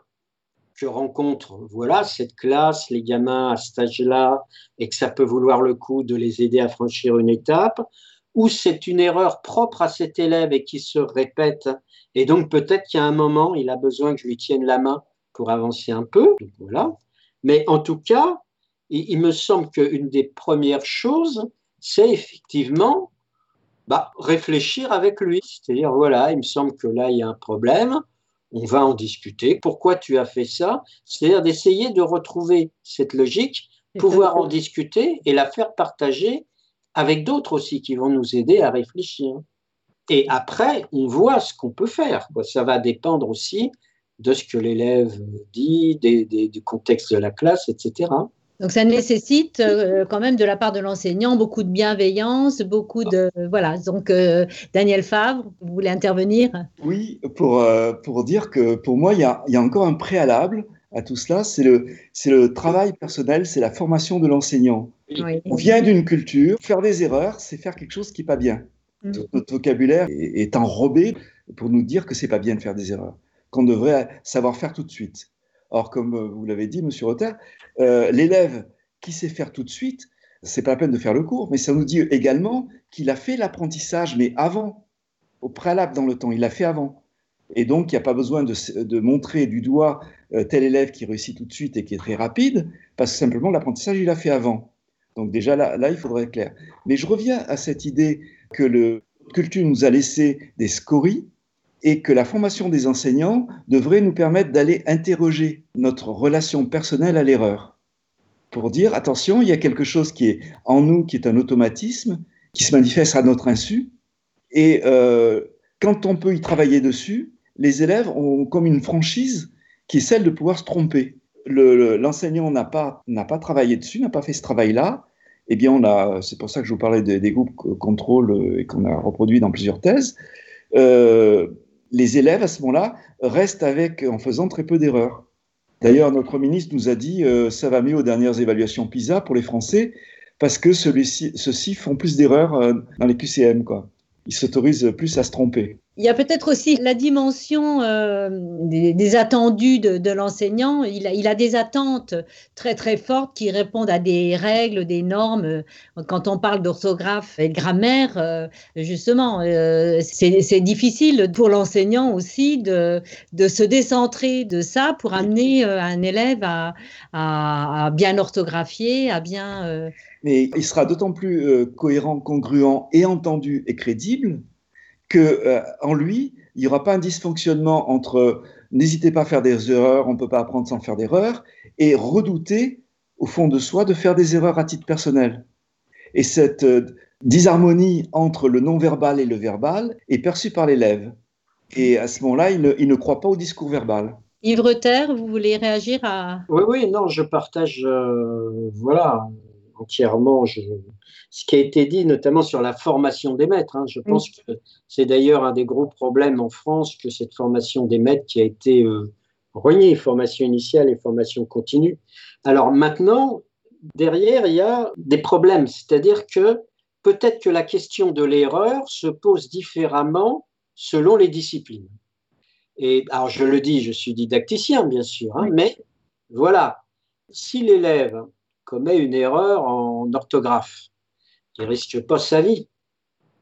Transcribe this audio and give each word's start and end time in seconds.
que 0.80 0.86
rencontre 0.86 1.58
voilà 1.70 2.04
cette 2.04 2.34
classe, 2.34 2.88
les 2.88 3.02
gamins 3.02 3.50
à 3.50 3.56
cet 3.56 3.78
âge-là, 3.78 4.42
et 4.78 4.88
que 4.88 4.94
ça 4.94 5.10
peut 5.10 5.24
vouloir 5.24 5.60
le 5.60 5.74
coup 5.74 6.02
de 6.02 6.16
les 6.16 6.40
aider 6.40 6.58
à 6.58 6.68
franchir 6.68 7.18
une 7.18 7.28
étape, 7.28 7.82
ou 8.34 8.48
c'est 8.48 8.86
une 8.86 8.98
erreur 8.98 9.42
propre 9.42 9.82
à 9.82 9.88
cet 9.88 10.18
élève 10.18 10.52
et 10.54 10.64
qui 10.64 10.80
se 10.80 10.98
répète, 10.98 11.68
et 12.14 12.24
donc 12.24 12.50
peut-être 12.50 12.84
qu'à 12.90 13.04
un 13.04 13.12
moment, 13.12 13.54
il 13.54 13.68
a 13.68 13.76
besoin 13.76 14.14
que 14.14 14.22
je 14.22 14.26
lui 14.26 14.38
tienne 14.38 14.64
la 14.64 14.78
main 14.78 15.02
pour 15.34 15.50
avancer 15.50 15.92
un 15.92 16.04
peu, 16.04 16.34
voilà. 16.58 16.92
Mais 17.42 17.64
en 17.68 17.78
tout 17.78 17.98
cas, 17.98 18.38
il 18.88 19.20
me 19.20 19.32
semble 19.32 19.70
qu'une 19.70 20.08
des 20.08 20.24
premières 20.24 20.84
choses, 20.84 21.46
c'est 21.78 22.10
effectivement 22.10 23.12
bah, 23.86 24.10
réfléchir 24.18 24.92
avec 24.92 25.20
lui. 25.20 25.40
C'est-à-dire, 25.44 25.92
voilà, 25.92 26.32
il 26.32 26.38
me 26.38 26.42
semble 26.42 26.76
que 26.76 26.88
là, 26.88 27.10
il 27.10 27.18
y 27.18 27.22
a 27.22 27.28
un 27.28 27.34
problème, 27.34 28.00
on 28.52 28.64
va 28.64 28.84
en 28.84 28.94
discuter. 28.94 29.58
Pourquoi 29.60 29.96
tu 29.96 30.18
as 30.18 30.24
fait 30.24 30.44
ça? 30.44 30.82
C'est-à-dire 31.04 31.42
d'essayer 31.42 31.90
de 31.90 32.02
retrouver 32.02 32.70
cette 32.82 33.14
logique, 33.14 33.68
pouvoir 33.98 34.36
en 34.36 34.46
discuter 34.46 35.20
et 35.24 35.32
la 35.32 35.46
faire 35.46 35.74
partager 35.74 36.46
avec 36.94 37.24
d'autres 37.24 37.52
aussi 37.52 37.82
qui 37.82 37.94
vont 37.94 38.08
nous 38.08 38.34
aider 38.34 38.60
à 38.60 38.70
réfléchir. 38.70 39.34
Et 40.08 40.26
après, 40.28 40.86
on 40.92 41.06
voit 41.06 41.38
ce 41.38 41.54
qu'on 41.54 41.70
peut 41.70 41.86
faire. 41.86 42.28
Ça 42.42 42.64
va 42.64 42.78
dépendre 42.78 43.28
aussi 43.28 43.70
de 44.18 44.32
ce 44.32 44.44
que 44.44 44.58
l'élève 44.58 45.16
dit, 45.52 45.96
du 45.96 46.62
contexte 46.62 47.12
de 47.12 47.18
la 47.18 47.30
classe, 47.30 47.68
etc. 47.68 48.10
Donc 48.60 48.72
ça 48.72 48.84
nécessite 48.84 49.58
euh, 49.60 50.04
quand 50.04 50.20
même 50.20 50.36
de 50.36 50.44
la 50.44 50.56
part 50.56 50.72
de 50.72 50.80
l'enseignant 50.80 51.34
beaucoup 51.36 51.62
de 51.62 51.70
bienveillance, 51.70 52.60
beaucoup 52.60 53.04
de 53.04 53.30
voilà. 53.48 53.78
Donc 53.78 54.10
euh, 54.10 54.44
Daniel 54.74 55.02
Favre, 55.02 55.50
vous 55.62 55.72
voulez 55.72 55.88
intervenir? 55.88 56.50
Oui, 56.84 57.20
pour 57.36 57.62
euh, 57.62 57.94
pour 57.94 58.22
dire 58.22 58.50
que 58.50 58.74
pour 58.74 58.98
moi 58.98 59.14
il 59.14 59.20
y 59.20 59.24
a, 59.24 59.42
y 59.48 59.56
a, 59.56 59.62
encore 59.62 59.86
un 59.86 59.94
préalable 59.94 60.66
à 60.92 61.00
tout 61.00 61.16
cela, 61.16 61.42
c'est 61.42 61.62
le 61.62 61.86
c'est 62.12 62.30
le 62.30 62.52
travail 62.52 62.92
personnel, 62.92 63.46
c'est 63.46 63.60
la 63.60 63.70
formation 63.70 64.20
de 64.20 64.28
l'enseignant. 64.28 64.90
On 65.46 65.54
vient 65.54 65.80
d'une 65.80 66.04
culture, 66.04 66.58
faire 66.60 66.82
des 66.82 67.02
erreurs, 67.02 67.40
c'est 67.40 67.56
faire 67.56 67.74
quelque 67.74 67.92
chose 67.92 68.12
qui 68.12 68.20
n'est 68.20 68.26
pas 68.26 68.36
bien. 68.36 68.62
Mm. 69.02 69.12
Notre 69.32 69.54
vocabulaire 69.54 70.06
est, 70.10 70.42
est 70.42 70.54
enrobé 70.54 71.16
pour 71.56 71.70
nous 71.70 71.82
dire 71.82 72.04
que 72.04 72.14
c'est 72.14 72.28
pas 72.28 72.38
bien 72.38 72.56
de 72.56 72.60
faire 72.60 72.74
des 72.74 72.92
erreurs, 72.92 73.16
qu'on 73.48 73.62
devrait 73.62 74.20
savoir 74.22 74.54
faire 74.54 74.74
tout 74.74 74.84
de 74.84 74.90
suite. 74.90 75.30
Or, 75.70 75.90
comme 75.90 76.16
vous 76.16 76.44
l'avez 76.44 76.66
dit, 76.66 76.82
Monsieur 76.82 77.06
Rotter, 77.06 77.30
euh, 77.78 78.10
l'élève 78.10 78.66
qui 79.00 79.12
sait 79.12 79.28
faire 79.28 79.52
tout 79.52 79.62
de 79.62 79.70
suite, 79.70 80.08
c'est 80.42 80.62
pas 80.62 80.72
la 80.72 80.76
peine 80.76 80.90
de 80.90 80.98
faire 80.98 81.14
le 81.14 81.22
cours, 81.22 81.50
mais 81.50 81.58
ça 81.58 81.72
nous 81.72 81.84
dit 81.84 82.00
également 82.10 82.68
qu'il 82.90 83.10
a 83.10 83.16
fait 83.16 83.36
l'apprentissage, 83.36 84.16
mais 84.16 84.32
avant, 84.36 84.86
au 85.40 85.48
préalable 85.48 85.94
dans 85.94 86.06
le 86.06 86.14
temps, 86.14 86.32
il 86.32 86.40
l'a 86.40 86.50
fait 86.50 86.64
avant. 86.64 87.02
Et 87.56 87.64
donc, 87.64 87.90
il 87.90 87.94
n'y 87.94 87.98
a 87.98 88.02
pas 88.02 88.14
besoin 88.14 88.44
de, 88.44 89.00
montrer 89.00 89.46
du 89.46 89.60
doigt 89.60 90.00
euh, 90.32 90.44
tel 90.44 90.62
élève 90.62 90.92
qui 90.92 91.04
réussit 91.04 91.36
tout 91.36 91.44
de 91.44 91.52
suite 91.52 91.76
et 91.76 91.84
qui 91.84 91.94
est 91.94 91.98
très 91.98 92.14
rapide, 92.14 92.68
parce 92.96 93.12
que 93.12 93.18
simplement 93.18 93.50
l'apprentissage, 93.50 93.98
il 93.98 94.04
l'a 94.04 94.16
fait 94.16 94.30
avant. 94.30 94.72
Donc 95.16 95.30
déjà 95.30 95.56
là, 95.56 95.76
là, 95.76 95.90
il 95.90 95.96
faudrait 95.96 96.24
être 96.24 96.30
clair. 96.30 96.54
Mais 96.86 96.96
je 96.96 97.06
reviens 97.06 97.38
à 97.48 97.56
cette 97.56 97.84
idée 97.84 98.20
que 98.52 98.62
le 98.62 99.02
culture 99.34 99.66
nous 99.66 99.84
a 99.84 99.90
laissé 99.90 100.52
des 100.56 100.68
scories 100.68 101.28
et 101.82 102.02
que 102.02 102.12
la 102.12 102.24
formation 102.24 102.68
des 102.68 102.86
enseignants 102.86 103.46
devrait 103.68 104.00
nous 104.00 104.12
permettre 104.12 104.52
d'aller 104.52 104.82
interroger 104.86 105.64
notre 105.74 106.08
relation 106.08 106.66
personnelle 106.66 107.16
à 107.16 107.22
l'erreur. 107.22 107.78
Pour 108.50 108.70
dire, 108.70 108.94
attention, 108.94 109.42
il 109.42 109.48
y 109.48 109.52
a 109.52 109.56
quelque 109.56 109.84
chose 109.84 110.12
qui 110.12 110.28
est 110.28 110.40
en 110.64 110.80
nous, 110.80 111.04
qui 111.04 111.16
est 111.16 111.26
un 111.26 111.36
automatisme, 111.36 112.22
qui 112.52 112.64
se 112.64 112.74
manifeste 112.74 113.16
à 113.16 113.22
notre 113.22 113.48
insu. 113.48 113.90
Et 114.50 114.82
euh, 114.84 115.42
quand 115.80 116.04
on 116.06 116.16
peut 116.16 116.34
y 116.34 116.40
travailler 116.40 116.80
dessus, 116.80 117.32
les 117.56 117.82
élèves 117.82 118.08
ont 118.08 118.44
comme 118.44 118.66
une 118.66 118.82
franchise 118.82 119.52
qui 119.86 119.98
est 119.98 120.00
celle 120.00 120.24
de 120.24 120.30
pouvoir 120.30 120.58
se 120.58 120.64
tromper. 120.64 121.16
L'enseignant 121.46 122.50
n'a 122.50 122.64
pas, 122.64 123.02
travaillé 123.40 123.76
dessus, 123.76 124.00
n'a 124.00 124.10
pas 124.10 124.22
fait 124.22 124.32
ce 124.32 124.42
travail-là. 124.42 125.06
Eh 125.48 125.56
bien, 125.56 125.72
on 125.72 125.82
a, 125.84 126.20
c'est 126.22 126.38
pour 126.38 126.50
ça 126.50 126.60
que 126.60 126.66
je 126.66 126.72
vous 126.72 126.78
parlais 126.78 127.02
des, 127.02 127.18
des 127.18 127.32
groupes 127.32 127.50
contrôle 127.78 128.30
euh, 128.30 128.60
et 128.60 128.66
qu'on 128.66 128.84
a 128.84 128.94
reproduit 128.96 129.40
dans 129.40 129.50
plusieurs 129.50 129.80
thèses. 129.80 130.16
Euh, 130.76 131.48
les 131.90 132.18
élèves, 132.18 132.42
à 132.42 132.48
ce 132.48 132.60
moment-là, 132.62 132.96
restent 133.20 133.62
avec, 133.62 134.02
en 134.02 134.18
faisant 134.18 134.48
très 134.48 134.64
peu 134.64 134.78
d'erreurs. 134.78 135.24
D'ailleurs, 135.82 136.12
notre 136.12 136.38
ministre 136.38 136.74
nous 136.74 136.88
a 136.88 136.94
dit 136.94 137.24
euh, 137.24 137.50
ça 137.50 137.70
va 137.70 137.82
mieux 137.82 137.96
aux 137.96 138.02
dernières 138.02 138.38
évaluations 138.40 138.86
PISA 138.86 139.22
pour 139.22 139.34
les 139.34 139.42
Français 139.42 139.94
parce 140.38 140.58
que 140.58 140.72
ceux-ci 140.72 141.74
font 141.74 141.96
plus 141.96 142.16
d'erreurs 142.16 142.54
euh, 142.54 142.74
dans 142.98 143.06
les 143.06 143.16
QCM. 143.16 143.64
Quoi. 143.64 143.89
Ils 144.26 144.34
s'autorisent 144.34 144.92
plus 144.96 145.18
à 145.18 145.24
se 145.24 145.30
tromper. 145.30 145.78
Il 145.96 146.04
y 146.04 146.08
a 146.08 146.14
peut-être 146.14 146.50
aussi 146.50 146.76
la 146.76 146.94
dimension 146.94 147.82
euh, 147.82 148.30
des, 148.30 149.16
attendus 149.16 149.80
de, 149.80 150.10
l'enseignant. 150.10 150.82
Il 150.82 151.28
a, 151.28 151.34
des 151.34 151.56
attentes 151.56 152.14
très 152.54 152.74
très 152.74 152.96
fortes 152.96 153.36
qui 153.36 153.50
répondent 153.50 153.90
à 153.90 153.98
des 153.98 154.34
règles, 154.34 154.86
des 154.86 155.02
normes. 155.02 155.62
Quand 156.06 156.26
on 156.26 156.38
parle 156.38 156.62
d'orthographe 156.62 157.38
et 157.38 157.50
de 157.50 157.54
grammaire, 157.54 158.16
euh, 158.16 158.48
justement, 158.76 159.42
euh, 159.42 160.00
c'est 160.00 160.60
difficile 160.60 161.30
pour 161.34 161.50
l'enseignant 161.50 162.14
aussi 162.14 162.56
de, 162.56 163.02
se 163.36 163.62
décentrer 163.62 164.46
de 164.46 164.62
ça 164.62 164.96
pour 164.98 165.12
amener 165.12 165.64
un 165.64 166.00
élève 166.00 166.42
à, 167.12 167.90
bien 167.92 168.16
orthographier, 168.16 169.10
à 169.10 169.20
bien... 169.20 169.90
Mais 170.22 170.50
il 170.54 170.64
sera 170.64 170.84
d'autant 170.84 171.12
plus 171.12 171.66
cohérent, 171.76 172.20
congruent 172.20 172.88
et 172.92 173.04
entendu 173.06 173.64
et 173.66 173.74
crédible 173.74 174.42
qu'en 175.10 175.18
euh, 175.18 175.62
en 175.82 175.94
lui, 175.94 176.34
il 176.54 176.60
n'y 176.60 176.66
aura 176.66 176.84
pas 176.84 176.94
un 176.94 176.98
dysfonctionnement 176.98 177.90
entre 177.90 178.42
n'hésitez 178.70 179.10
pas 179.10 179.22
à 179.22 179.24
faire 179.24 179.42
des 179.42 179.70
erreurs, 179.70 180.08
on 180.08 180.14
ne 180.14 180.18
peut 180.18 180.28
pas 180.28 180.40
apprendre 180.40 180.68
sans 180.68 180.80
faire 180.80 180.96
d'erreurs, 180.96 181.44
et 181.78 181.94
redouter 181.94 182.82
au 183.18 183.26
fond 183.26 183.48
de 183.48 183.58
soi 183.58 183.84
de 183.84 183.94
faire 183.94 184.14
des 184.14 184.36
erreurs 184.36 184.58
à 184.58 184.64
titre 184.64 184.86
personnel. 184.86 185.44
Et 186.14 186.22
cette 186.22 186.64
euh, 186.64 186.86
disharmonie 187.22 188.08
entre 188.12 188.48
le 188.48 188.60
non-verbal 188.60 189.20
et 189.20 189.26
le 189.26 189.36
verbal 189.36 189.96
est 190.08 190.18
perçue 190.18 190.50
par 190.50 190.66
l'élève. 190.66 191.12
Et 191.76 191.98
à 191.98 192.08
ce 192.08 192.22
moment-là, 192.24 192.50
il 192.50 192.60
ne, 192.60 192.94
croit 192.94 193.20
pas 193.20 193.28
au 193.28 193.36
discours 193.36 193.68
verbal. 193.68 194.16
Yves 194.42 194.60
Reter, 194.60 195.06
vous 195.14 195.26
voulez 195.26 195.56
réagir 195.56 196.00
à... 196.02 196.40
Oui, 196.48 196.62
oui, 196.66 196.90
non, 196.90 197.06
je 197.06 197.22
partage, 197.22 197.84
euh, 197.84 198.70
voilà, 198.74 199.28
entièrement 199.80 200.44
ce 200.46 201.44
qui 201.44 201.56
a 201.56 201.58
été 201.58 201.86
dit, 201.86 202.04
notamment 202.04 202.42
sur 202.42 202.60
la 202.60 202.72
formation 202.72 203.34
des 203.34 203.46
maîtres. 203.46 203.76
Hein. 203.76 203.84
Je 203.88 204.00
pense 204.00 204.30
que 204.30 204.52
c'est 204.88 205.06
d'ailleurs 205.06 205.44
un 205.44 205.52
des 205.52 205.64
gros 205.64 205.86
problèmes 205.86 206.40
en 206.40 206.50
France 206.50 206.96
que 206.96 207.10
cette 207.10 207.34
formation 207.34 207.86
des 207.86 207.98
maîtres 207.98 208.26
qui 208.26 208.40
a 208.40 208.44
été 208.44 208.82
euh, 208.82 209.12
reniée, 209.54 209.94
formation 209.94 210.44
initiale 210.44 210.90
et 210.90 210.96
formation 210.96 211.44
continue. 211.44 211.98
Alors 212.44 212.72
maintenant, 212.72 213.42
derrière, 213.94 214.46
il 214.46 214.54
y 214.54 214.60
a 214.60 214.92
des 214.96 215.18
problèmes, 215.18 215.66
c'est-à-dire 215.66 216.26
que 216.26 216.60
peut-être 217.02 217.42
que 217.42 217.50
la 217.50 217.62
question 217.62 218.10
de 218.10 218.24
l'erreur 218.24 218.88
se 218.88 219.06
pose 219.06 219.48
différemment 219.48 220.46
selon 220.74 221.16
les 221.16 221.28
disciplines. 221.28 221.88
Et 222.76 223.04
alors 223.10 223.28
je 223.28 223.44
le 223.44 223.60
dis, 223.60 223.82
je 223.82 223.92
suis 223.92 224.14
didacticien 224.14 224.84
bien 224.84 225.02
sûr, 225.02 225.36
hein, 225.36 225.48
mais 225.52 225.76
voilà, 226.30 226.82
si 227.30 227.62
l'élève 227.62 228.22
commet 228.70 228.98
une 228.98 229.14
erreur 229.14 229.64
en 229.64 230.08
orthographe, 230.14 230.90
il 231.58 231.64
risque 231.64 232.06
pas 232.06 232.20
sa 232.20 232.40
vie. 232.40 232.68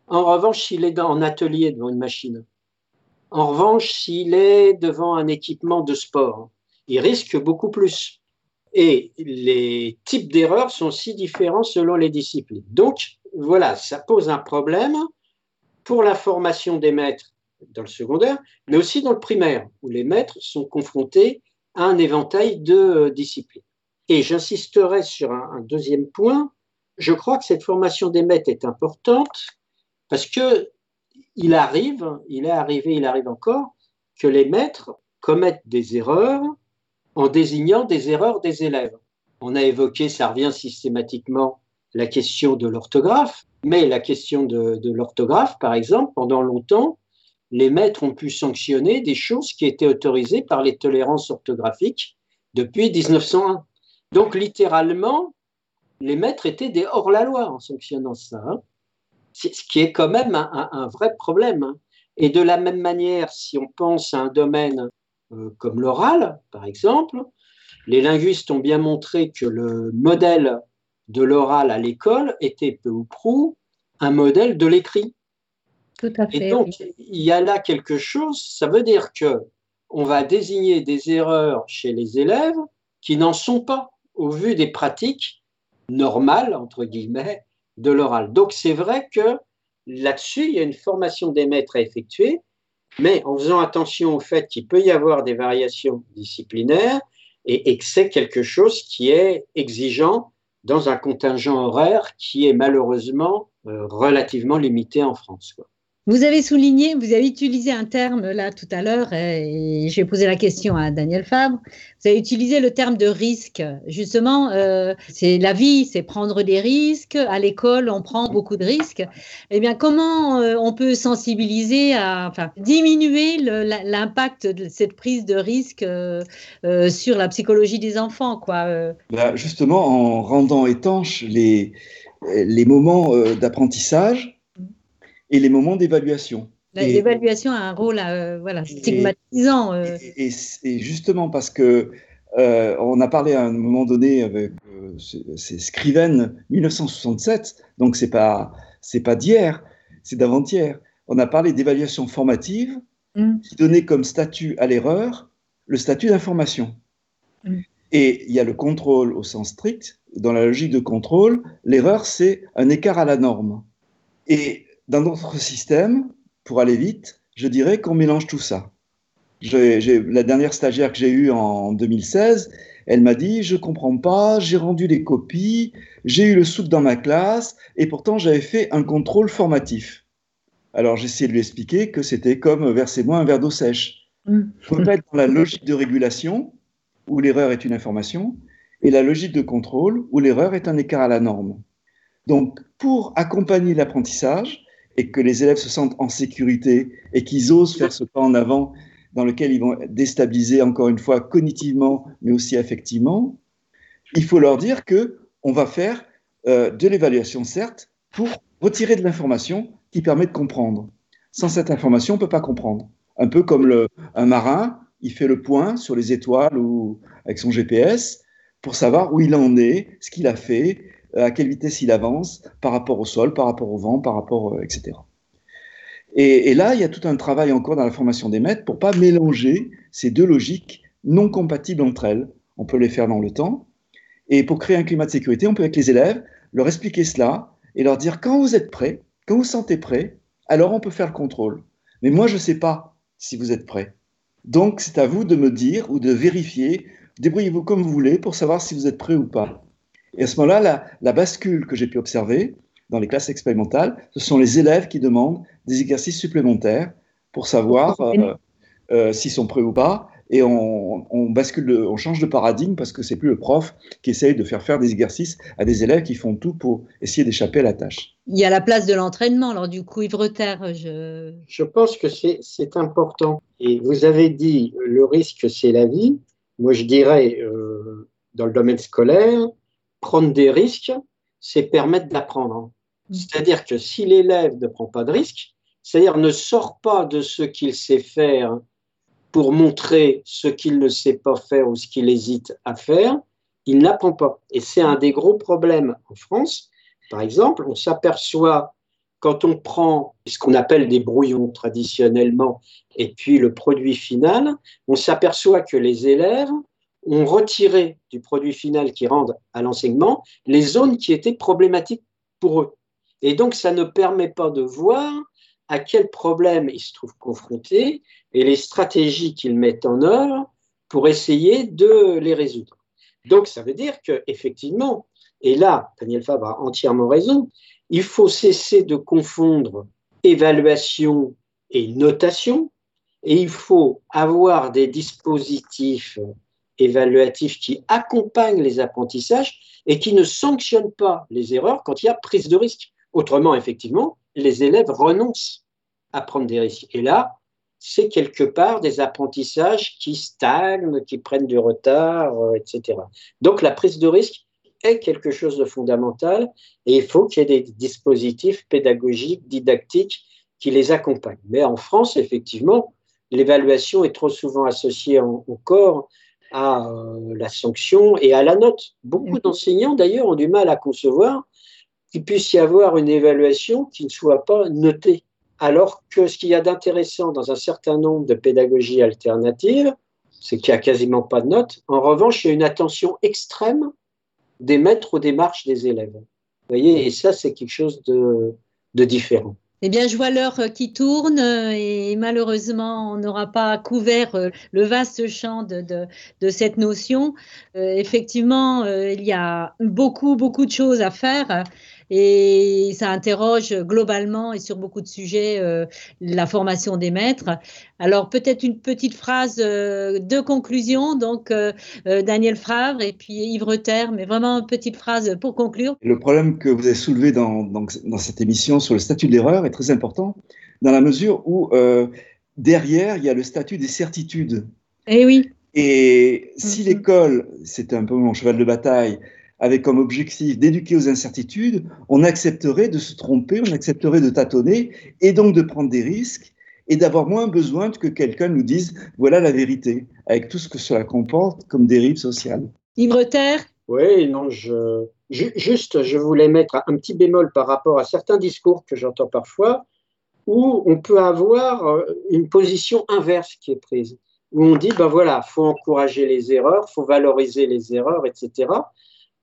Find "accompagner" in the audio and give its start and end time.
193.17-193.75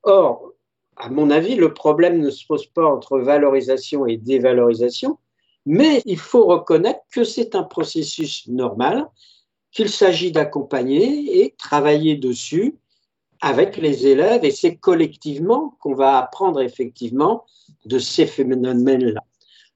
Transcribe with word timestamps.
Or, 0.05 0.53
à 0.95 1.09
mon 1.09 1.29
avis, 1.29 1.55
le 1.55 1.73
problème 1.73 2.19
ne 2.19 2.29
se 2.29 2.45
pose 2.45 2.67
pas 2.67 2.85
entre 2.85 3.19
valorisation 3.19 4.05
et 4.05 4.17
dévalorisation, 4.17 5.17
mais 5.65 6.01
il 6.05 6.19
faut 6.19 6.45
reconnaître 6.45 7.01
que 7.11 7.23
c'est 7.23 7.55
un 7.55 7.63
processus 7.63 8.47
normal, 8.47 9.07
qu'il 9.71 9.89
s'agit 9.89 10.31
d'accompagner 10.31 11.41
et 11.41 11.55
travailler 11.57 12.15
dessus 12.15 12.75
avec 13.41 13.77
les 13.77 14.07
élèves, 14.07 14.45
et 14.45 14.51
c'est 14.51 14.77
collectivement 14.77 15.75
qu'on 15.81 15.93
va 15.93 16.17
apprendre 16.17 16.61
effectivement 16.61 17.43
de 17.85 17.99
ces 17.99 18.25
phénomènes-là. 18.25 19.21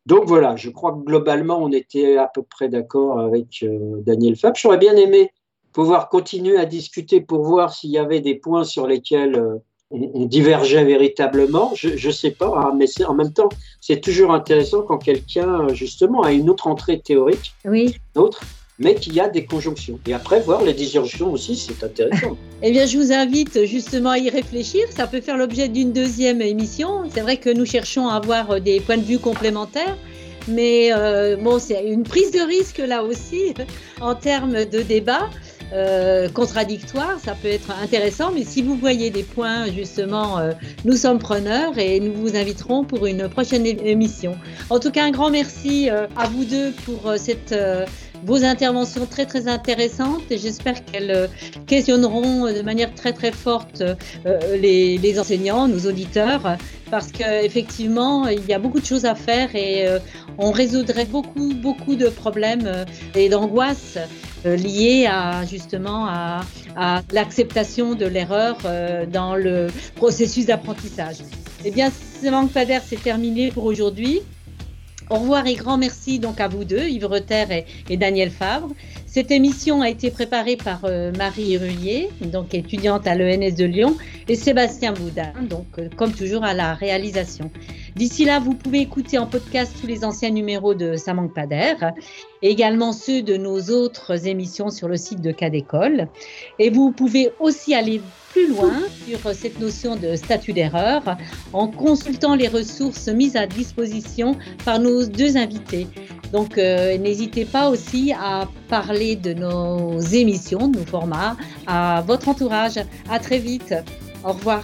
Donc 0.05 0.25
voilà, 0.25 0.55
je 0.55 0.69
crois 0.69 0.93
que 0.93 1.03
globalement, 1.03 1.57
on 1.57 1.71
était 1.71 2.17
à 2.17 2.27
peu 2.27 2.41
près 2.41 2.69
d'accord 2.69 3.19
avec 3.19 3.61
euh, 3.63 4.01
Daniel 4.01 4.37
Fab. 4.37 4.55
J'aurais 4.55 4.77
bien 4.77 4.95
aimé 4.95 5.31
pouvoir 5.73 6.09
continuer 6.09 6.57
à 6.57 6.65
discuter 6.65 7.21
pour 7.21 7.43
voir 7.43 7.73
s'il 7.73 7.91
y 7.91 7.97
avait 7.97 8.21
des 8.21 8.35
points 8.35 8.63
sur 8.63 8.87
lesquels 8.87 9.35
euh, 9.35 9.57
on, 9.91 10.25
divergeait 10.25 10.83
véritablement, 10.83 11.73
je 11.75 12.07
ne 12.07 12.11
sais 12.11 12.31
pas, 12.31 12.53
hein, 12.55 12.73
mais 12.77 12.85
en 13.05 13.13
même 13.13 13.33
temps, 13.33 13.49
c'est 13.81 14.01
toujours 14.01 14.31
intéressant 14.31 14.83
quand 14.83 14.99
quelqu'un, 14.99 15.73
justement, 15.73 16.21
a 16.21 16.31
une 16.31 16.49
autre 16.49 16.67
entrée 16.67 16.99
théorique, 16.99 17.53
oui. 17.65 17.95
autre, 18.15 18.41
mais 18.77 18.95
qu'il 18.95 19.13
y 19.13 19.19
a 19.19 19.27
des 19.27 19.45
conjonctions. 19.45 19.99
Et 20.07 20.13
après, 20.13 20.41
voir 20.41 20.63
les 20.63 20.73
disjonctions 20.73 21.31
aussi, 21.31 21.55
c'est 21.55 21.83
intéressant. 21.83 22.37
eh 22.61 22.71
bien, 22.71 22.85
je 22.85 22.97
vous 22.97 23.11
invite 23.11 23.65
justement 23.65 24.11
à 24.11 24.19
y 24.19 24.29
réfléchir. 24.29 24.85
Ça 24.91 25.07
peut 25.07 25.21
faire 25.21 25.37
l'objet 25.37 25.67
d'une 25.67 25.91
deuxième 25.91 26.41
émission. 26.41 27.03
C'est 27.13 27.21
vrai 27.21 27.37
que 27.37 27.49
nous 27.49 27.65
cherchons 27.65 28.07
à 28.07 28.15
avoir 28.15 28.61
des 28.61 28.79
points 28.79 28.97
de 28.97 29.03
vue 29.03 29.19
complémentaires. 29.19 29.97
Mais 30.47 30.91
euh, 30.93 31.35
bon, 31.35 31.59
c'est 31.59 31.83
une 31.85 32.03
prise 32.03 32.31
de 32.31 32.39
risque 32.39 32.77
là 32.79 33.03
aussi 33.03 33.53
en 34.01 34.15
termes 34.15 34.65
de 34.65 34.81
débat. 34.81 35.29
Euh, 35.71 36.29
contradictoire, 36.29 37.19
ça 37.23 37.35
peut 37.35 37.47
être 37.47 37.71
intéressant, 37.71 38.31
mais 38.33 38.43
si 38.43 38.61
vous 38.61 38.75
voyez 38.75 39.11
des 39.11 39.23
points, 39.23 39.67
justement, 39.67 40.39
euh, 40.39 40.51
nous 40.83 40.95
sommes 40.95 41.19
preneurs 41.19 41.77
et 41.77 41.99
nous 41.99 42.13
vous 42.13 42.35
inviterons 42.35 42.83
pour 42.83 43.05
une 43.05 43.29
prochaine 43.29 43.65
émission. 43.65 44.35
En 44.69 44.79
tout 44.79 44.91
cas, 44.91 45.03
un 45.05 45.11
grand 45.11 45.29
merci 45.29 45.89
euh, 45.89 46.07
à 46.15 46.27
vous 46.27 46.45
deux 46.45 46.71
pour 46.85 47.13
cette 47.17 47.53
vos 48.25 48.43
interventions 48.43 49.05
très 49.05 49.25
très 49.25 49.47
intéressantes 49.47 50.23
et 50.29 50.37
j'espère 50.37 50.83
qu'elles 50.85 51.29
questionneront 51.67 52.51
de 52.51 52.61
manière 52.61 52.93
très 52.93 53.13
très 53.13 53.31
forte 53.31 53.83
les, 54.53 54.97
les, 54.97 55.19
enseignants, 55.19 55.67
nos 55.67 55.87
auditeurs, 55.87 56.57
parce 56.91 57.11
qu'effectivement 57.11 58.27
il 58.27 58.45
y 58.45 58.53
a 58.53 58.59
beaucoup 58.59 58.79
de 58.79 58.85
choses 58.85 59.05
à 59.05 59.15
faire 59.15 59.55
et 59.55 59.87
on 60.37 60.51
résoudrait 60.51 61.05
beaucoup 61.05 61.53
beaucoup 61.53 61.95
de 61.95 62.07
problèmes 62.07 62.85
et 63.15 63.29
d'angoisses 63.29 63.97
euh, 64.45 64.55
liées 64.55 65.05
à 65.05 65.45
justement 65.45 66.07
à, 66.07 66.41
l'acceptation 67.11 67.93
de 67.93 68.05
l'erreur 68.05 68.57
euh, 68.63 69.05
dans 69.05 69.35
le 69.35 69.67
processus 69.95 70.45
d'apprentissage. 70.45 71.17
Eh 71.65 71.71
bien, 71.71 71.89
ce 71.91 72.29
manque 72.29 72.51
Pader, 72.51 72.79
c'est 72.85 73.03
terminé 73.03 73.51
pour 73.51 73.65
aujourd'hui. 73.65 74.21
Au 75.09 75.15
revoir 75.15 75.47
et 75.47 75.55
grand 75.55 75.79
merci 75.79 76.19
donc 76.19 76.39
à 76.39 76.47
vous 76.47 76.63
deux, 76.63 76.87
Yves 76.87 77.07
Reter 77.07 77.65
et, 77.89 77.97
Daniel 77.97 78.29
Favre. 78.29 78.69
Cette 79.07 79.31
émission 79.31 79.81
a 79.81 79.89
été 79.89 80.11
préparée 80.11 80.55
par 80.55 80.81
euh, 80.83 81.11
Marie 81.11 81.57
Rullier, 81.57 82.09
donc 82.21 82.53
étudiante 82.53 83.07
à 83.07 83.15
l'ENS 83.15 83.55
de 83.55 83.65
Lyon, 83.65 83.97
et 84.27 84.35
Sébastien 84.35 84.93
Boudin, 84.93 85.33
donc 85.49 85.65
euh, 85.79 85.89
comme 85.95 86.13
toujours 86.13 86.43
à 86.43 86.53
la 86.53 86.75
réalisation. 86.75 87.49
D'ici 87.99 88.23
là, 88.23 88.39
vous 88.39 88.53
pouvez 88.53 88.79
écouter 88.79 89.17
en 89.17 89.25
podcast 89.25 89.73
tous 89.81 89.85
les 89.85 90.05
anciens 90.05 90.29
numéros 90.29 90.73
de 90.73 90.95
Ça 90.95 91.13
manque 91.13 91.33
également 92.41 92.93
ceux 92.93 93.21
de 93.21 93.35
nos 93.35 93.59
autres 93.71 94.25
émissions 94.25 94.69
sur 94.69 94.87
le 94.87 94.95
site 94.95 95.19
de 95.19 95.33
Cas 95.33 95.49
d'école. 95.49 96.07
Et 96.59 96.69
vous 96.69 96.93
pouvez 96.93 97.33
aussi 97.41 97.75
aller 97.75 97.99
plus 98.31 98.47
loin 98.47 98.71
sur 99.05 99.19
cette 99.35 99.59
notion 99.59 99.97
de 99.97 100.15
statut 100.15 100.53
d'erreur 100.53 101.17
en 101.51 101.67
consultant 101.67 102.35
les 102.35 102.47
ressources 102.47 103.09
mises 103.09 103.35
à 103.35 103.47
disposition 103.47 104.37
par 104.63 104.79
nos 104.79 105.05
deux 105.05 105.35
invités. 105.35 105.85
Donc 106.31 106.57
euh, 106.57 106.97
n'hésitez 106.97 107.43
pas 107.43 107.69
aussi 107.69 108.13
à 108.13 108.47
parler 108.69 109.17
de 109.17 109.33
nos 109.33 109.99
émissions, 109.99 110.69
de 110.69 110.79
nos 110.79 110.85
formats 110.85 111.35
à 111.67 112.01
votre 112.07 112.29
entourage. 112.29 112.79
À 113.09 113.19
très 113.19 113.39
vite. 113.39 113.75
Au 114.23 114.31
revoir. 114.31 114.63